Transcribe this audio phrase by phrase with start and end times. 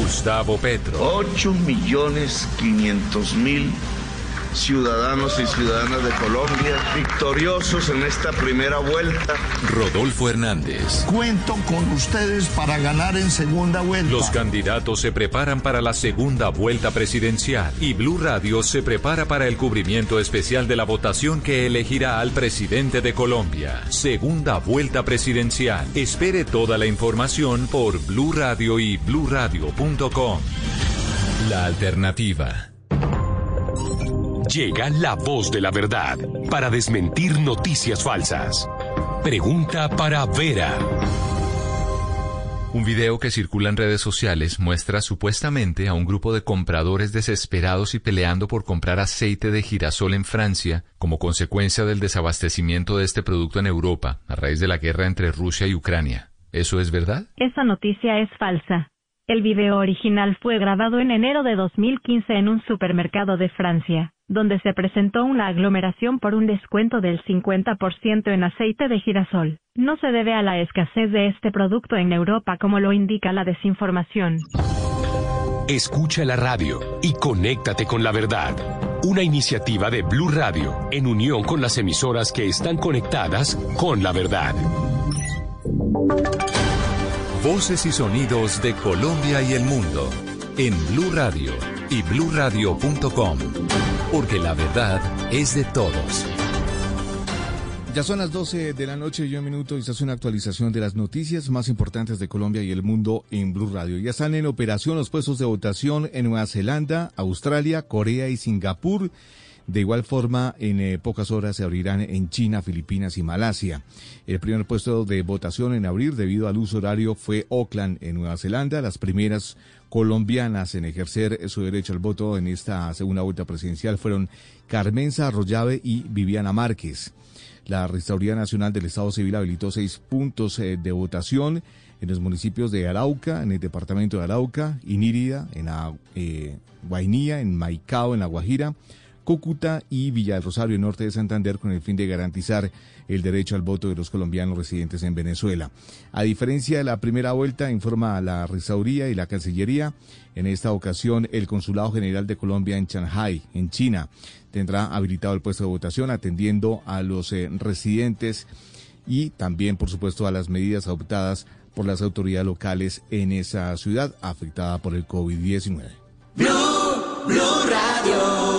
[0.00, 0.98] Gustavo Petro.
[0.98, 3.70] 8 millones 500 mil
[4.54, 9.34] ciudadanos y ciudadanas de Colombia victoriosos en esta primera vuelta.
[9.68, 11.04] Rodolfo Hernández.
[11.06, 14.10] Cuento con ustedes para ganar en segunda vuelta.
[14.10, 19.46] Los candidatos se preparan para la segunda vuelta presidencial y Blue Radio se prepara para
[19.46, 23.82] el cubrimiento especial de la votación que elegirá al presidente de Colombia.
[23.90, 25.86] Segunda vuelta presidencial.
[25.94, 30.40] Espere toda la información por Blue Radio y bluradio.com.
[31.48, 32.70] La alternativa.
[34.52, 36.18] Llega la voz de la verdad
[36.50, 38.68] para desmentir noticias falsas.
[39.22, 40.76] Pregunta para Vera.
[42.74, 47.94] Un video que circula en redes sociales muestra supuestamente a un grupo de compradores desesperados
[47.94, 53.22] y peleando por comprar aceite de girasol en Francia como consecuencia del desabastecimiento de este
[53.22, 56.30] producto en Europa a raíz de la guerra entre Rusia y Ucrania.
[56.50, 57.26] ¿Eso es verdad?
[57.36, 58.90] Esa noticia es falsa.
[59.28, 64.60] El video original fue grabado en enero de 2015 en un supermercado de Francia, donde
[64.60, 69.58] se presentó una aglomeración por un descuento del 50% en aceite de girasol.
[69.74, 73.44] No se debe a la escasez de este producto en Europa como lo indica la
[73.44, 74.38] desinformación.
[75.68, 78.54] Escucha la radio y conéctate con la verdad.
[79.02, 84.12] Una iniciativa de Blue Radio en unión con las emisoras que están conectadas con la
[84.12, 84.54] verdad.
[87.42, 90.08] Voces y sonidos de Colombia y el mundo
[90.56, 91.52] en Blue Radio
[91.88, 93.38] y bluradio.com,
[94.10, 95.00] porque la verdad
[95.32, 96.26] es de todos.
[97.94, 100.72] Ya son las 12 de la noche y un minuto y esta es una actualización
[100.72, 103.98] de las noticias más importantes de Colombia y el mundo en Blue Radio.
[103.98, 109.10] Ya están en operación los puestos de votación en Nueva Zelanda, Australia, Corea y Singapur.
[109.66, 113.82] De igual forma, en eh, pocas horas se abrirán en China, Filipinas y Malasia.
[114.26, 118.36] El primer puesto de votación en abrir debido al uso horario fue Auckland, en Nueva
[118.36, 118.80] Zelanda.
[118.82, 119.56] Las primeras
[119.90, 124.30] colombianas en ejercer su derecho al voto en esta segunda vuelta presidencial fueron
[124.68, 127.12] Carmenza Arroyave y Viviana Márquez.
[127.66, 131.62] La Registraduría Nacional del Estado Civil habilitó seis puntos eh, de votación
[132.00, 136.56] en los municipios de Arauca, en el departamento de Arauca, Inírida, en la, eh,
[136.88, 138.74] Guainía, en Maicao, en La Guajira,
[139.30, 142.68] Cúcuta y Villa del Rosario, norte de Santander, con el fin de garantizar
[143.06, 145.70] el derecho al voto de los colombianos residentes en Venezuela.
[146.10, 149.94] A diferencia de la primera vuelta, informa la Registraduría y la Cancillería,
[150.34, 154.08] en esta ocasión el Consulado General de Colombia en Shanghai, en China,
[154.50, 158.48] tendrá habilitado el puesto de votación atendiendo a los eh, residentes
[159.06, 161.46] y también, por supuesto, a las medidas adoptadas
[161.76, 165.84] por las autoridades locales en esa ciudad afectada por el COVID-19.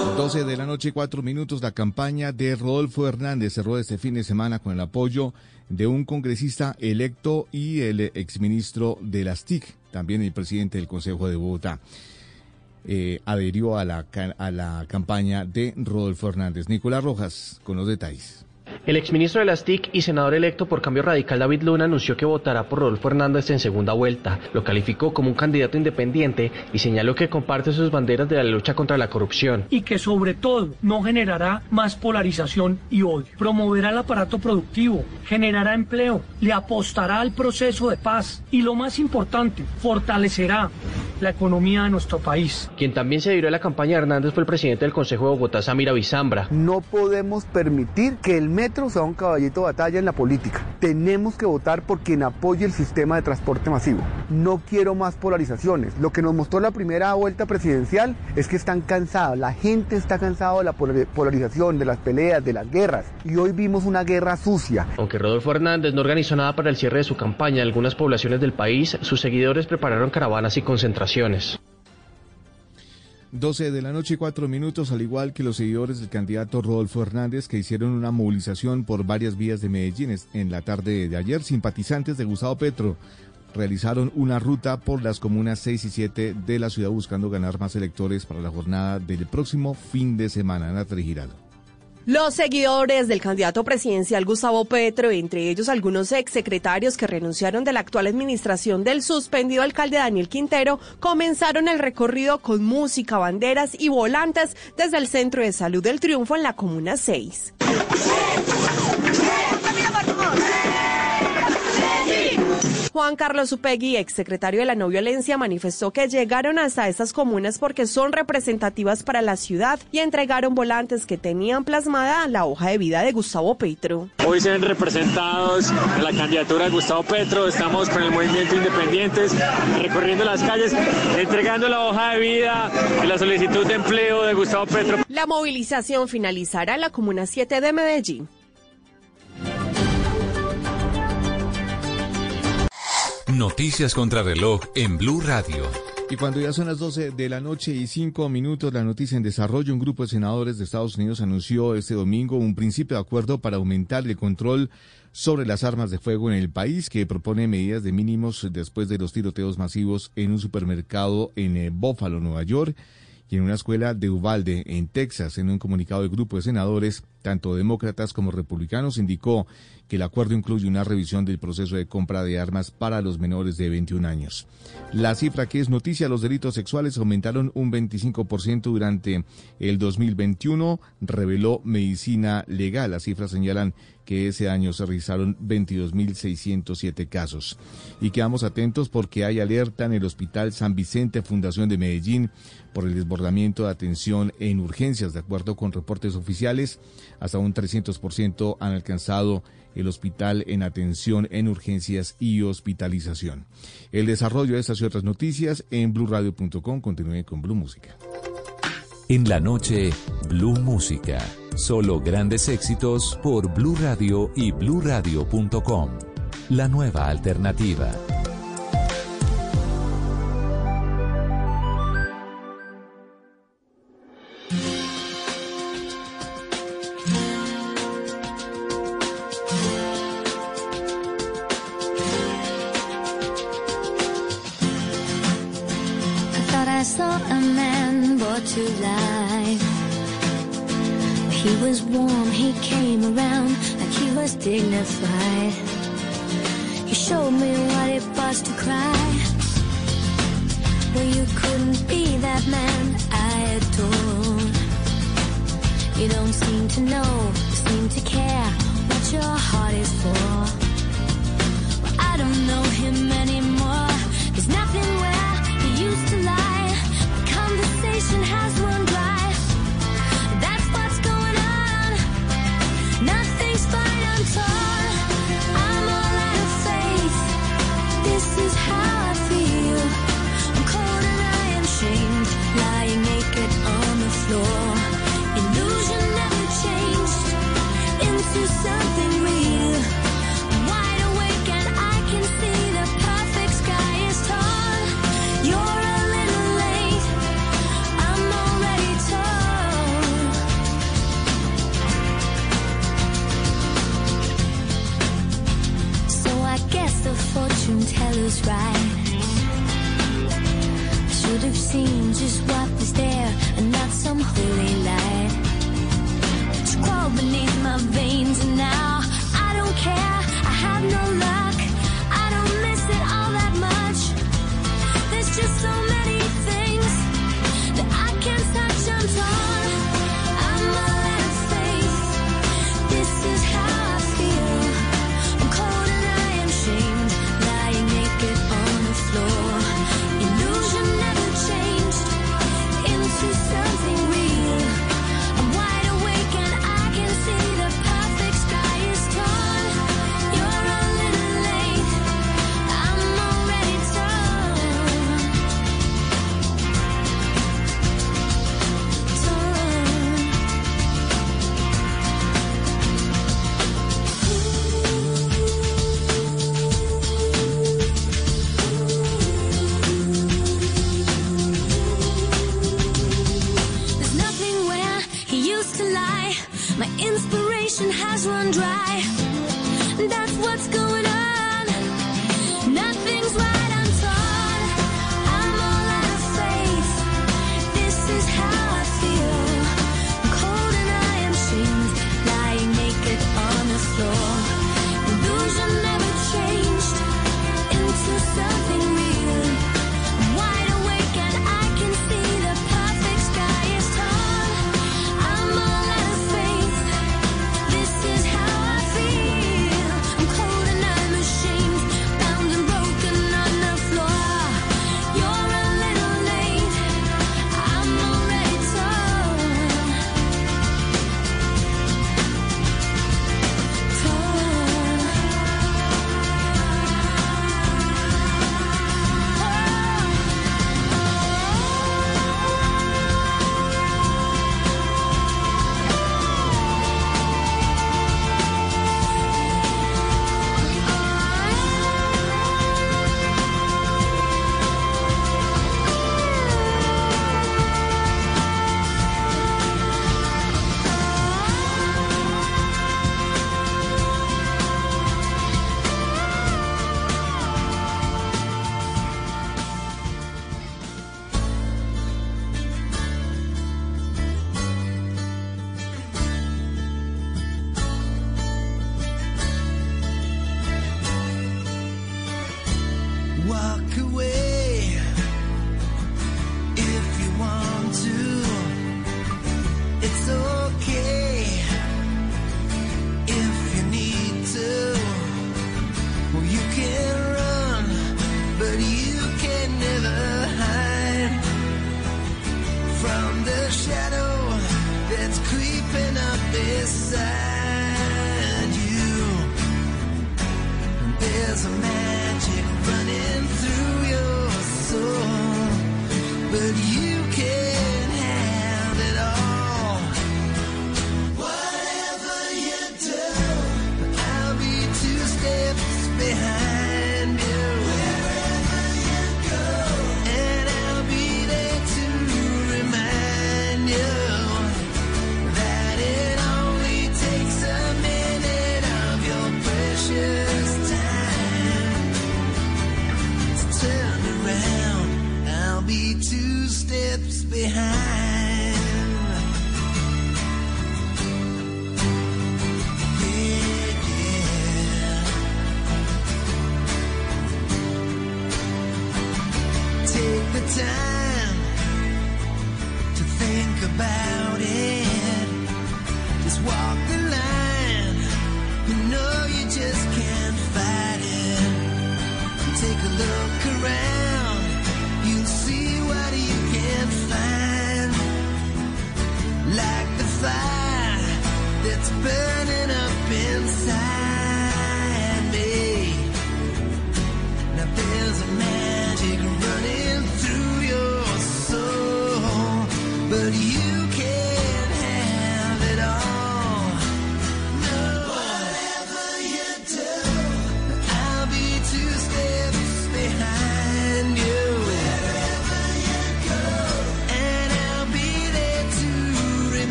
[0.00, 1.62] 12 de la noche, cuatro minutos.
[1.62, 5.34] La campaña de Rodolfo Hernández cerró este fin de semana con el apoyo
[5.68, 11.28] de un congresista electo y el exministro de las TIC, también el presidente del Consejo
[11.28, 11.80] de Bogotá.
[12.86, 14.06] Eh, adherió a la,
[14.38, 16.68] a la campaña de Rodolfo Hernández.
[16.68, 18.44] Nicolás Rojas, con los detalles.
[18.86, 22.24] El exministro de las TIC y senador electo por Cambio Radical David Luna anunció que
[22.24, 24.38] votará por Rodolfo Hernández en segunda vuelta.
[24.54, 28.72] Lo calificó como un candidato independiente y señaló que comparte sus banderas de la lucha
[28.72, 29.64] contra la corrupción.
[29.68, 33.26] Y que sobre todo no generará más polarización y odio.
[33.38, 38.98] Promoverá el aparato productivo, generará empleo, le apostará al proceso de paz y lo más
[38.98, 40.70] importante, fortalecerá
[41.20, 42.70] la economía de nuestro país.
[42.78, 45.30] Quien también se adhirió a la campaña de Hernández fue el presidente del Consejo de
[45.32, 46.48] Bogotá, Samira Bizambra.
[46.50, 50.60] No podemos permitir que el metro sea un caballito de batalla en la política.
[50.78, 54.00] Tenemos que votar por quien apoye el sistema de transporte masivo.
[54.30, 55.98] No quiero más polarizaciones.
[55.98, 59.38] Lo que nos mostró la primera vuelta presidencial es que están cansados.
[59.38, 63.06] La gente está cansada de la polarización, de las peleas, de las guerras.
[63.24, 64.86] Y hoy vimos una guerra sucia.
[64.96, 68.40] Aunque Rodolfo Hernández no organizó nada para el cierre de su campaña en algunas poblaciones
[68.40, 71.60] del país, sus seguidores prepararon caravanas y concentraciones
[73.32, 77.02] 12 de la noche y 4 minutos, al igual que los seguidores del candidato Rodolfo
[77.02, 81.42] Hernández, que hicieron una movilización por varias vías de Medellín en la tarde de ayer,
[81.44, 82.96] simpatizantes de Gustavo Petro
[83.54, 87.76] realizaron una ruta por las comunas 6 y 7 de la ciudad buscando ganar más
[87.76, 90.72] electores para la jornada del próximo fin de semana.
[90.72, 91.49] Natalie Giraldo.
[92.06, 97.80] Los seguidores del candidato presidencial Gustavo Petro, entre ellos algunos exsecretarios que renunciaron de la
[97.80, 104.56] actual administración del suspendido alcalde Daniel Quintero, comenzaron el recorrido con música, banderas y volantes
[104.78, 107.52] desde el Centro de Salud del Triunfo en la Comuna 6.
[112.92, 117.86] Juan Carlos Upegui, exsecretario de la no violencia, manifestó que llegaron hasta estas comunas porque
[117.86, 123.02] son representativas para la ciudad y entregaron volantes que tenían plasmada la hoja de vida
[123.02, 124.08] de Gustavo Petro.
[124.26, 129.36] Hoy se ven representados en la candidatura de Gustavo Petro, estamos con el movimiento Independientes
[129.80, 130.72] recorriendo las calles,
[131.16, 132.72] entregando la hoja de vida
[133.04, 134.98] y la solicitud de empleo de Gustavo Petro.
[135.08, 138.39] La movilización finalizará en la Comuna 7 de Medellín.
[143.40, 145.64] Noticias contra reloj en Blue Radio.
[146.10, 149.22] Y cuando ya son las 12 de la noche y 5 minutos, la noticia en
[149.22, 153.40] desarrollo, un grupo de senadores de Estados Unidos anunció este domingo un principio de acuerdo
[153.40, 154.68] para aumentar el control
[155.12, 158.98] sobre las armas de fuego en el país, que propone medidas de mínimos después de
[158.98, 162.76] los tiroteos masivos en un supermercado en eh, Buffalo, Nueva York
[163.30, 165.38] y en una escuela de Uvalde, en Texas.
[165.38, 169.46] En un comunicado del grupo de senadores, tanto demócratas como republicanos, indicó
[169.86, 173.56] que el acuerdo incluye una revisión del proceso de compra de armas para los menores
[173.56, 174.46] de 21 años.
[174.92, 179.24] La cifra que es noticia, los delitos sexuales aumentaron un 25% durante
[179.60, 182.90] el 2021, reveló Medicina Legal.
[182.90, 183.74] Las cifras señalan
[184.04, 187.58] que ese año se realizaron 22.607 casos.
[188.00, 192.30] Y quedamos atentos porque hay alerta en el Hospital San Vicente Fundación de Medellín
[192.72, 195.12] por el desbordamiento de atención en urgencias.
[195.12, 196.78] De acuerdo con reportes oficiales,
[197.18, 199.42] hasta un 300% han alcanzado
[199.74, 203.46] el hospital en atención en urgencias y hospitalización.
[203.92, 206.80] El desarrollo de estas y otras noticias en blurradio.com.
[206.80, 207.96] Continúe con Blue Música.
[209.08, 209.90] En la noche,
[210.28, 211.18] Blue Música.
[211.56, 215.90] Solo grandes éxitos por Blue Radio y bluradio.com.
[216.50, 217.92] La nueva alternativa.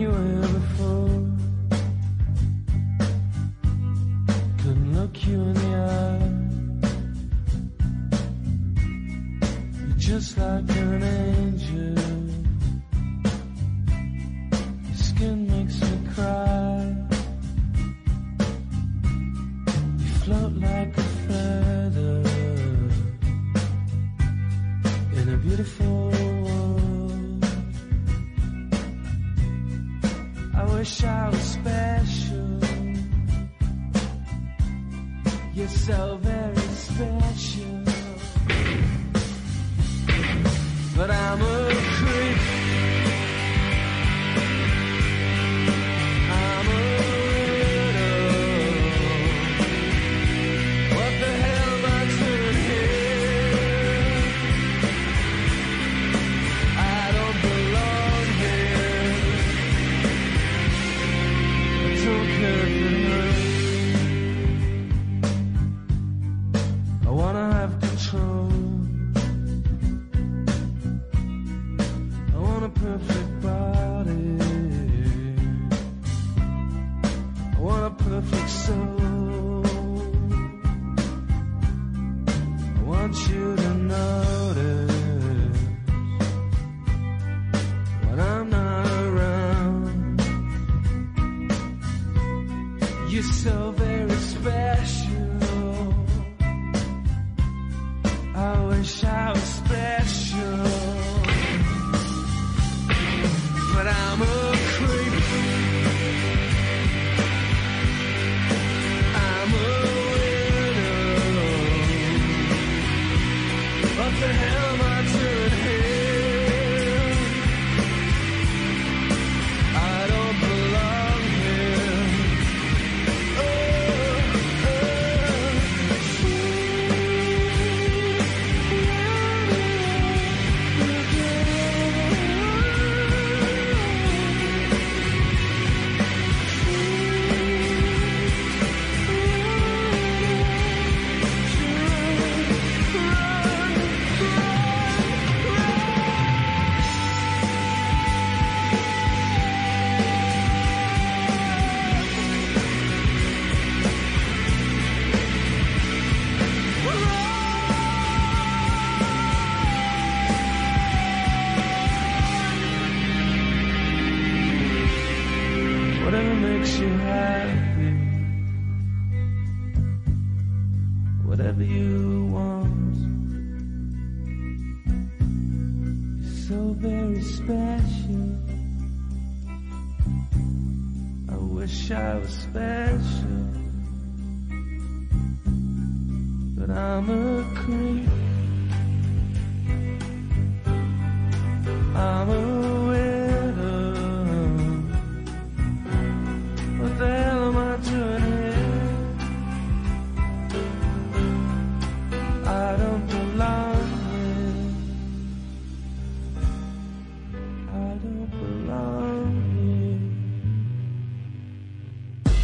[0.00, 0.49] continuing.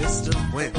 [0.00, 0.32] Mr.
[0.54, 0.76] Wimp.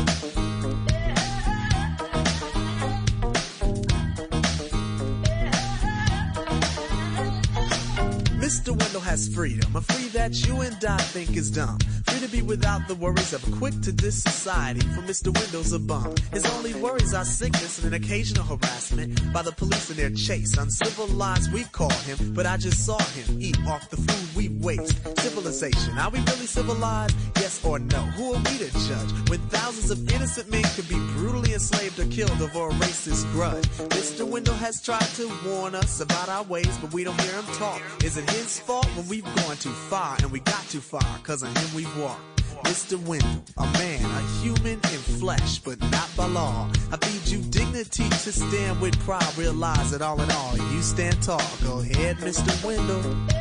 [8.41, 8.71] Mr.
[8.71, 11.77] Wimp has freedom, a free that you and I think is dumb.
[12.07, 15.35] Free to be without the worries of a quick to this society, for Mr.
[15.35, 16.13] Wendell's a bum.
[16.31, 20.57] His only worries are sickness and an occasional harassment by the police in their chase.
[20.57, 24.95] Uncivilized, we call him, but I just saw him eat off the food we waste.
[25.19, 27.15] Civilization, are we really civilized?
[27.37, 27.99] Yes or no?
[28.17, 32.05] Who are we to judge when thousands of innocent men could be brutally enslaved or
[32.05, 33.65] killed over a racist grudge?
[33.89, 34.27] Mr.
[34.27, 37.81] Wendell has tried to warn us about our ways, but we don't hear him talk.
[38.03, 41.01] Is it his fault when we've gone too far and we got too far?
[41.23, 42.21] Cause of him we've walked.
[42.63, 42.97] Mr.
[43.07, 46.69] Wendell, a man, a human in flesh, but not by law.
[46.91, 49.37] I feed you dignity to stand with pride.
[49.37, 51.41] Realize that all in all, you stand tall.
[51.63, 52.63] Go ahead, Mr.
[52.63, 53.40] Wendell.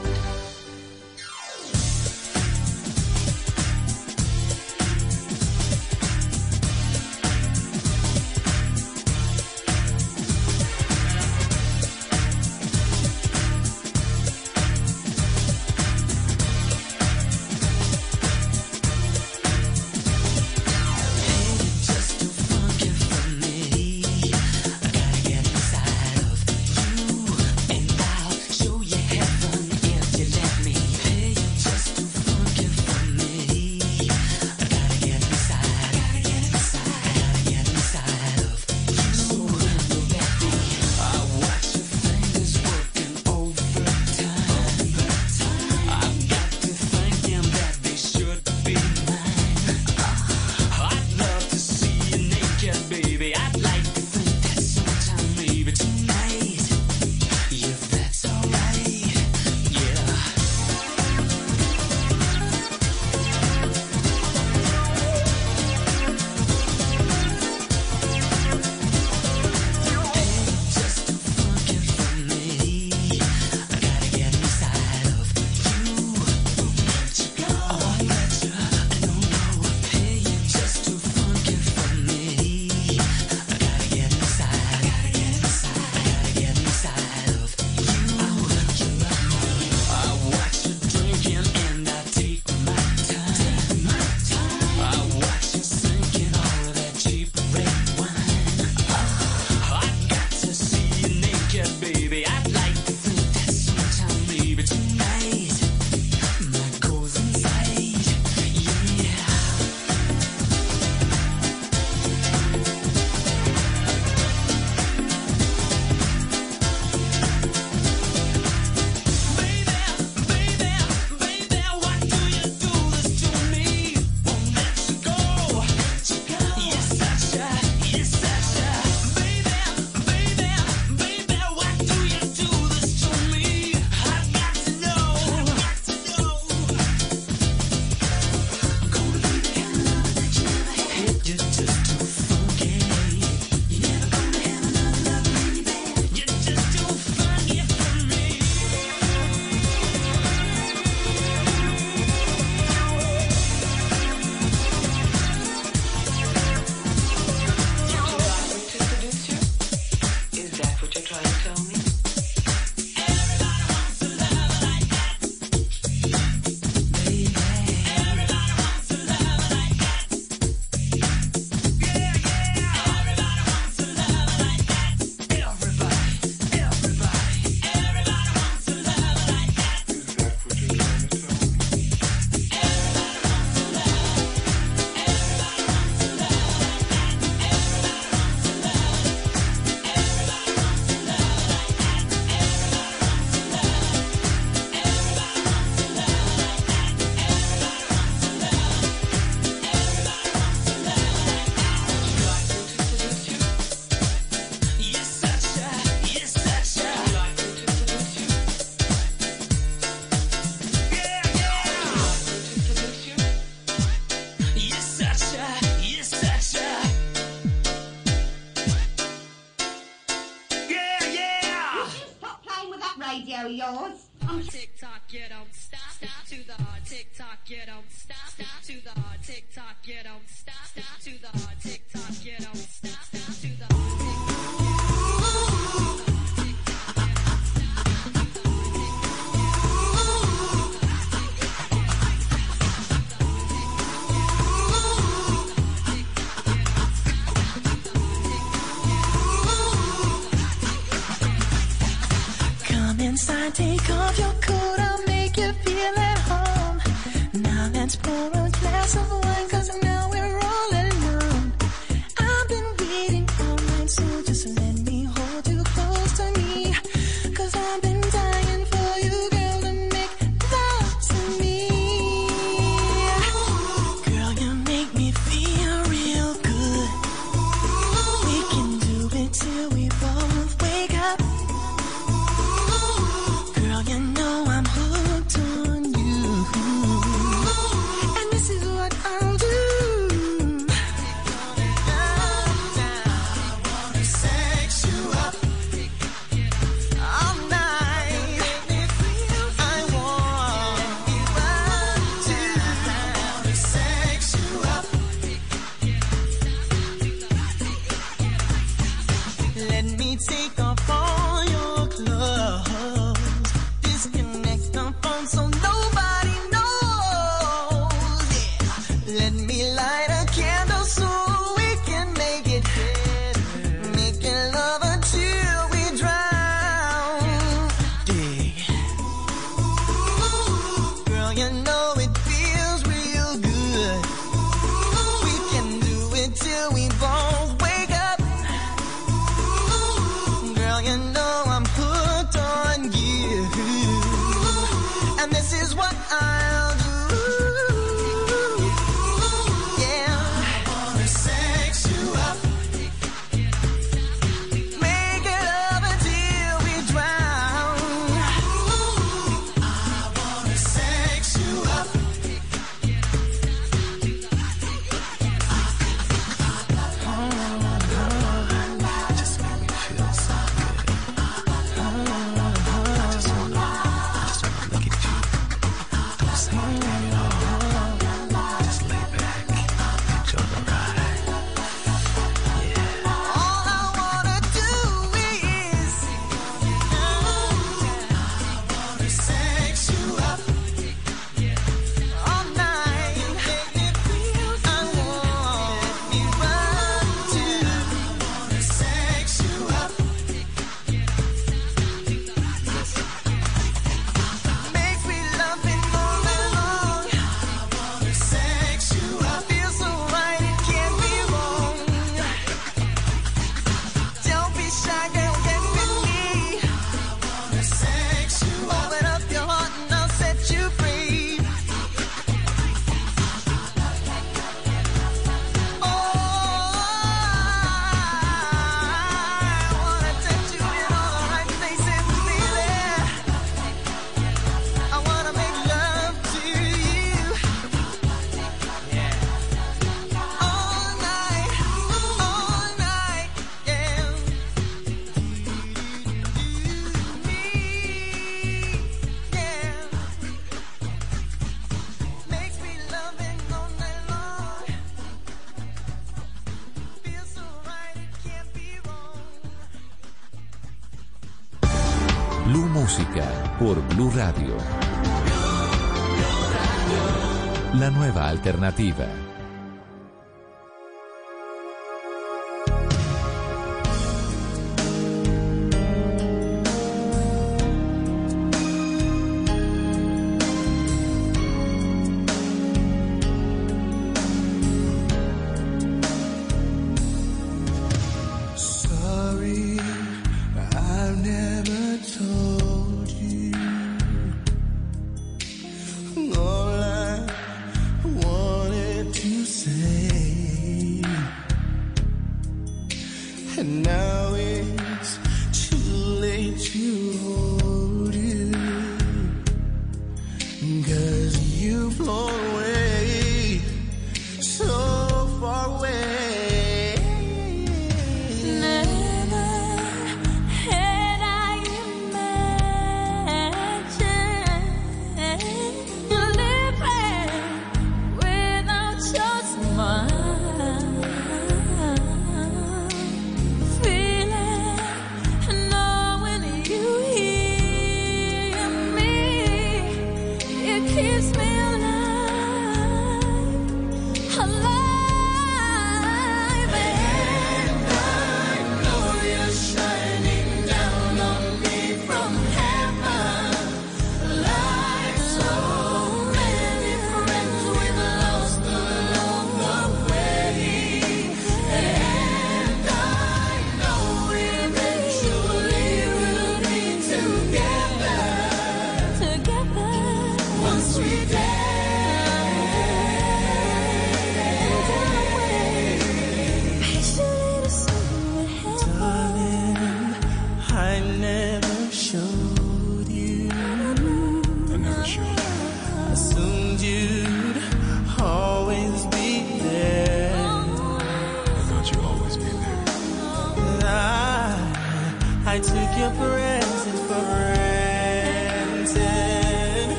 [468.41, 469.20] Alternativa.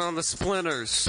[0.00, 1.08] on the splinters.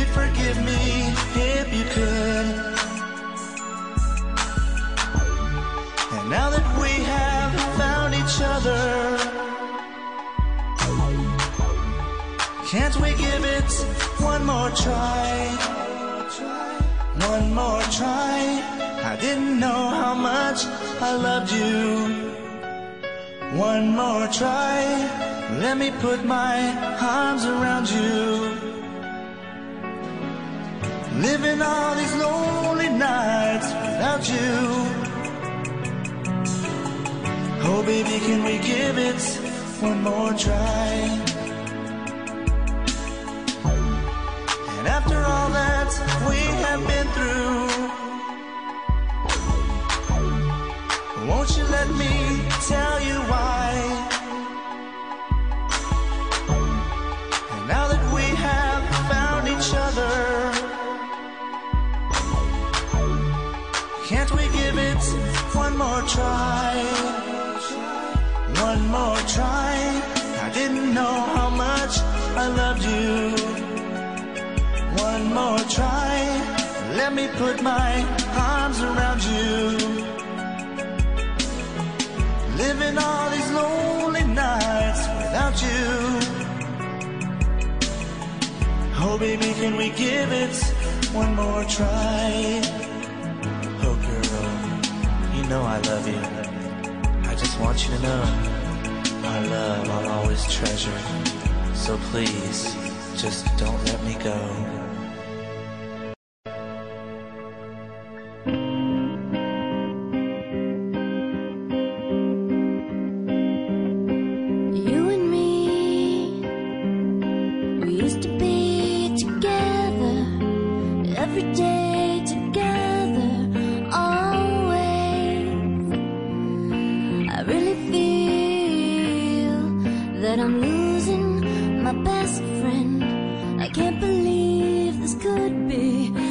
[0.00, 2.46] You'd forgive me if you could.
[6.16, 8.82] And now that we have found each other,
[12.70, 13.70] can't we give it
[14.24, 15.28] one more try?
[17.28, 18.38] One more try.
[19.04, 20.64] I didn't know how much
[21.08, 22.30] I loved you.
[23.58, 24.80] One more try.
[25.58, 26.56] Let me put my
[27.02, 28.59] arms around you.
[31.18, 34.50] Living all these lonely nights without you.
[37.62, 39.20] Oh, baby, can we give it
[39.80, 40.90] one more try?
[44.78, 45.90] And after all that
[46.28, 47.68] we have been through,
[51.28, 53.49] won't you let me tell you why?
[66.20, 66.74] Try?
[68.68, 69.74] One more try.
[70.46, 71.94] I didn't know how much
[72.42, 73.12] I loved you.
[75.08, 76.14] One more try.
[77.00, 77.90] Let me put my
[78.52, 79.54] arms around you.
[82.62, 85.88] Living all these lonely nights without you.
[89.02, 90.56] Oh, baby, can we give it
[91.20, 92.79] one more try?
[95.50, 97.28] Know I love you.
[97.28, 98.22] I just want you to know
[99.24, 100.96] our love I'll always treasure.
[101.74, 102.72] So please,
[103.20, 104.79] just don't let me go.
[132.30, 133.60] Best friend.
[133.60, 136.29] I can't believe this could be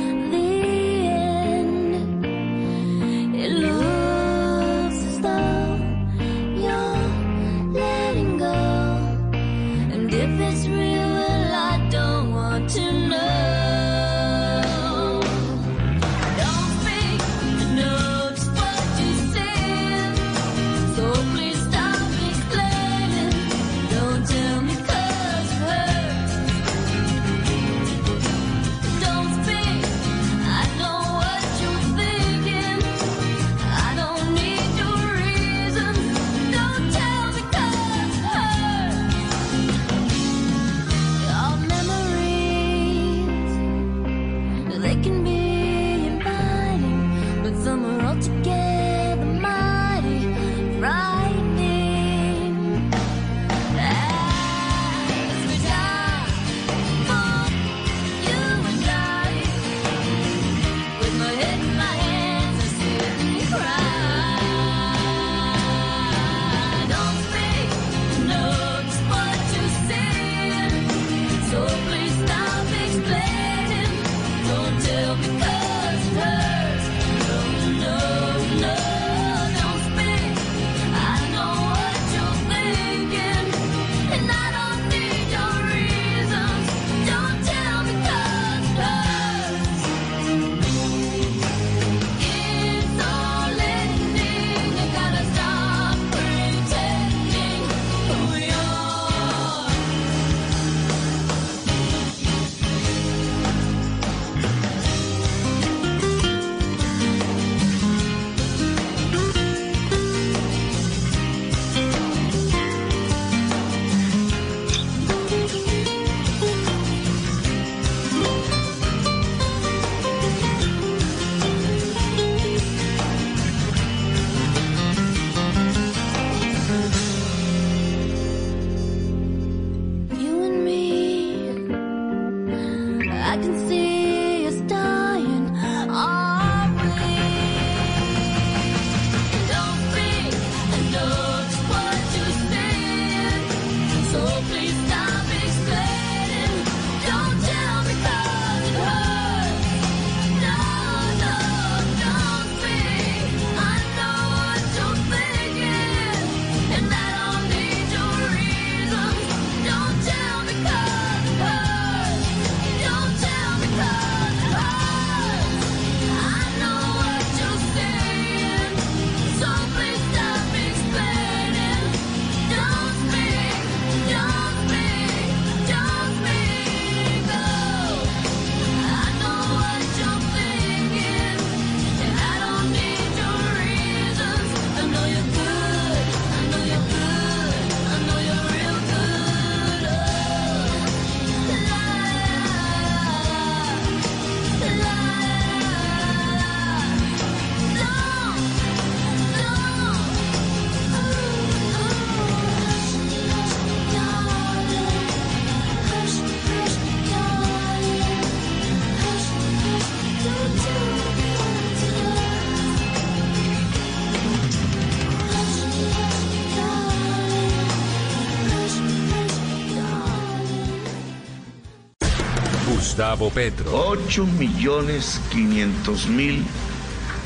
[223.10, 223.72] Gustavo Petro.
[223.74, 226.46] 8 millones 500 mil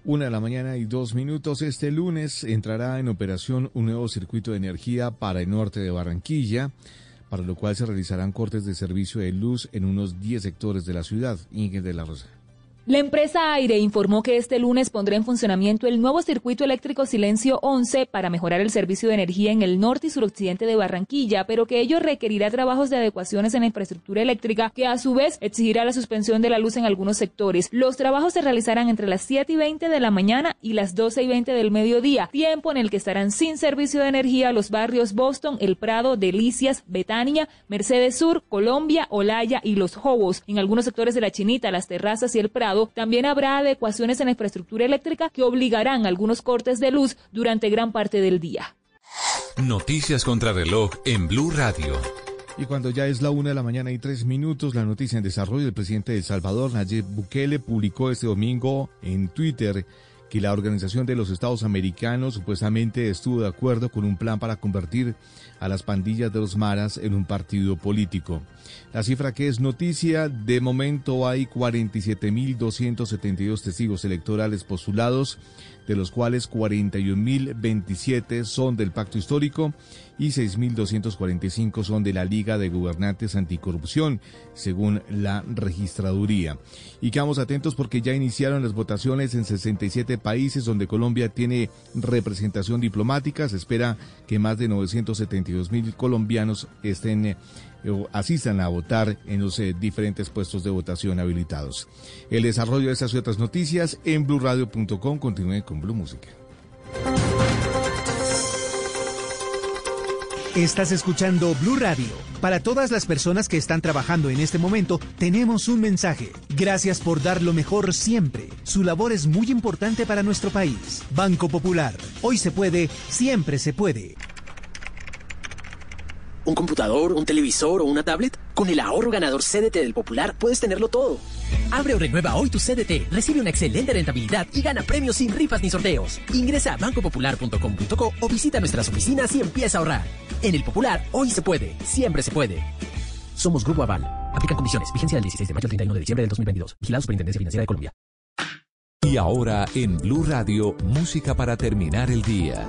[0.05, 1.62] Una de la mañana y dos minutos.
[1.62, 6.72] Este lunes entrará en operación un nuevo circuito de energía para el norte de Barranquilla,
[7.30, 10.94] para lo cual se realizarán cortes de servicio de luz en unos 10 sectores de
[10.94, 11.38] la ciudad.
[11.53, 12.26] Inge de la Rosa.
[12.85, 17.61] La empresa Aire informó que este lunes pondrá en funcionamiento el nuevo circuito eléctrico Silencio
[17.62, 21.66] 11 para mejorar el servicio de energía en el norte y suroccidente de Barranquilla, pero
[21.66, 25.85] que ello requerirá trabajos de adecuaciones en la infraestructura eléctrica, que a su vez exigirá
[25.85, 27.68] la suspensión de la luz en algunos sectores.
[27.70, 31.22] Los trabajos se realizarán entre las 7 y 20 de la mañana y las 12
[31.22, 35.12] y 20 del mediodía, tiempo en el que estarán sin servicio de energía los barrios
[35.12, 40.43] Boston, El Prado, Delicias, Betania, Mercedes Sur, Colombia, Olaya y Los Jobos.
[40.49, 44.26] En algunos sectores de la Chinita, las terrazas y El Prado también habrá adecuaciones en
[44.26, 48.76] la infraestructura eléctrica que obligarán algunos cortes de luz durante gran parte del día.
[49.58, 52.00] Noticias contra reloj en Blue Radio.
[52.58, 55.24] Y cuando ya es la una de la mañana y tres minutos, la noticia en
[55.24, 59.86] desarrollo del presidente de El Salvador, Nayib Bukele, publicó este domingo en Twitter
[60.28, 64.56] que la Organización de los Estados Americanos supuestamente estuvo de acuerdo con un plan para
[64.56, 65.14] convertir
[65.62, 68.42] a las pandillas de los maras en un partido político.
[68.92, 75.38] La cifra que es noticia, de momento hay 47.272 testigos electorales postulados,
[75.86, 79.72] de los cuales 41.027 son del pacto histórico
[80.18, 84.20] y 6.245 son de la Liga de Gobernantes Anticorrupción,
[84.54, 86.58] según la registraduría.
[87.00, 92.80] Y quedamos atentos porque ya iniciaron las votaciones en 67 países donde Colombia tiene representación
[92.80, 93.48] diplomática.
[93.48, 93.96] Se espera
[94.26, 94.68] que más de
[95.53, 97.36] 972 mil colombianos estén eh,
[98.12, 101.88] asistan a votar en los eh, diferentes puestos de votación habilitados.
[102.30, 105.18] El desarrollo de estas y otras noticias en blurradio.com.
[105.18, 106.28] Continúe con Blue Música.
[110.55, 112.11] Estás escuchando Blue Radio.
[112.42, 116.30] Para todas las personas que están trabajando en este momento, tenemos un mensaje.
[116.50, 118.48] Gracias por dar lo mejor siempre.
[118.62, 121.05] Su labor es muy importante para nuestro país.
[121.14, 121.94] Banco Popular.
[122.20, 124.14] Hoy se puede, siempre se puede.
[126.45, 128.36] ¿Un computador, un televisor o una tablet?
[128.55, 131.18] Con el ahorro ganador CDT del Popular puedes tenerlo todo.
[131.70, 135.62] Abre o renueva hoy tu CDT, recibe una excelente rentabilidad y gana premios sin rifas
[135.62, 136.20] ni sorteos.
[136.34, 140.05] Ingresa a bancopopular.com.co o visita nuestras oficinas y empieza a ahorrar.
[140.43, 142.64] En el Popular, hoy se puede, siempre se puede.
[143.36, 144.05] Somos Grupo Aval.
[144.34, 144.93] Aplican condiciones.
[144.93, 146.76] Vigencia del 16 de mayo al 31 de diciembre del 2022.
[146.80, 147.93] Vigilado Superintendencia Financiera de Colombia.
[149.05, 152.68] Y ahora en Blue Radio, música para terminar el día.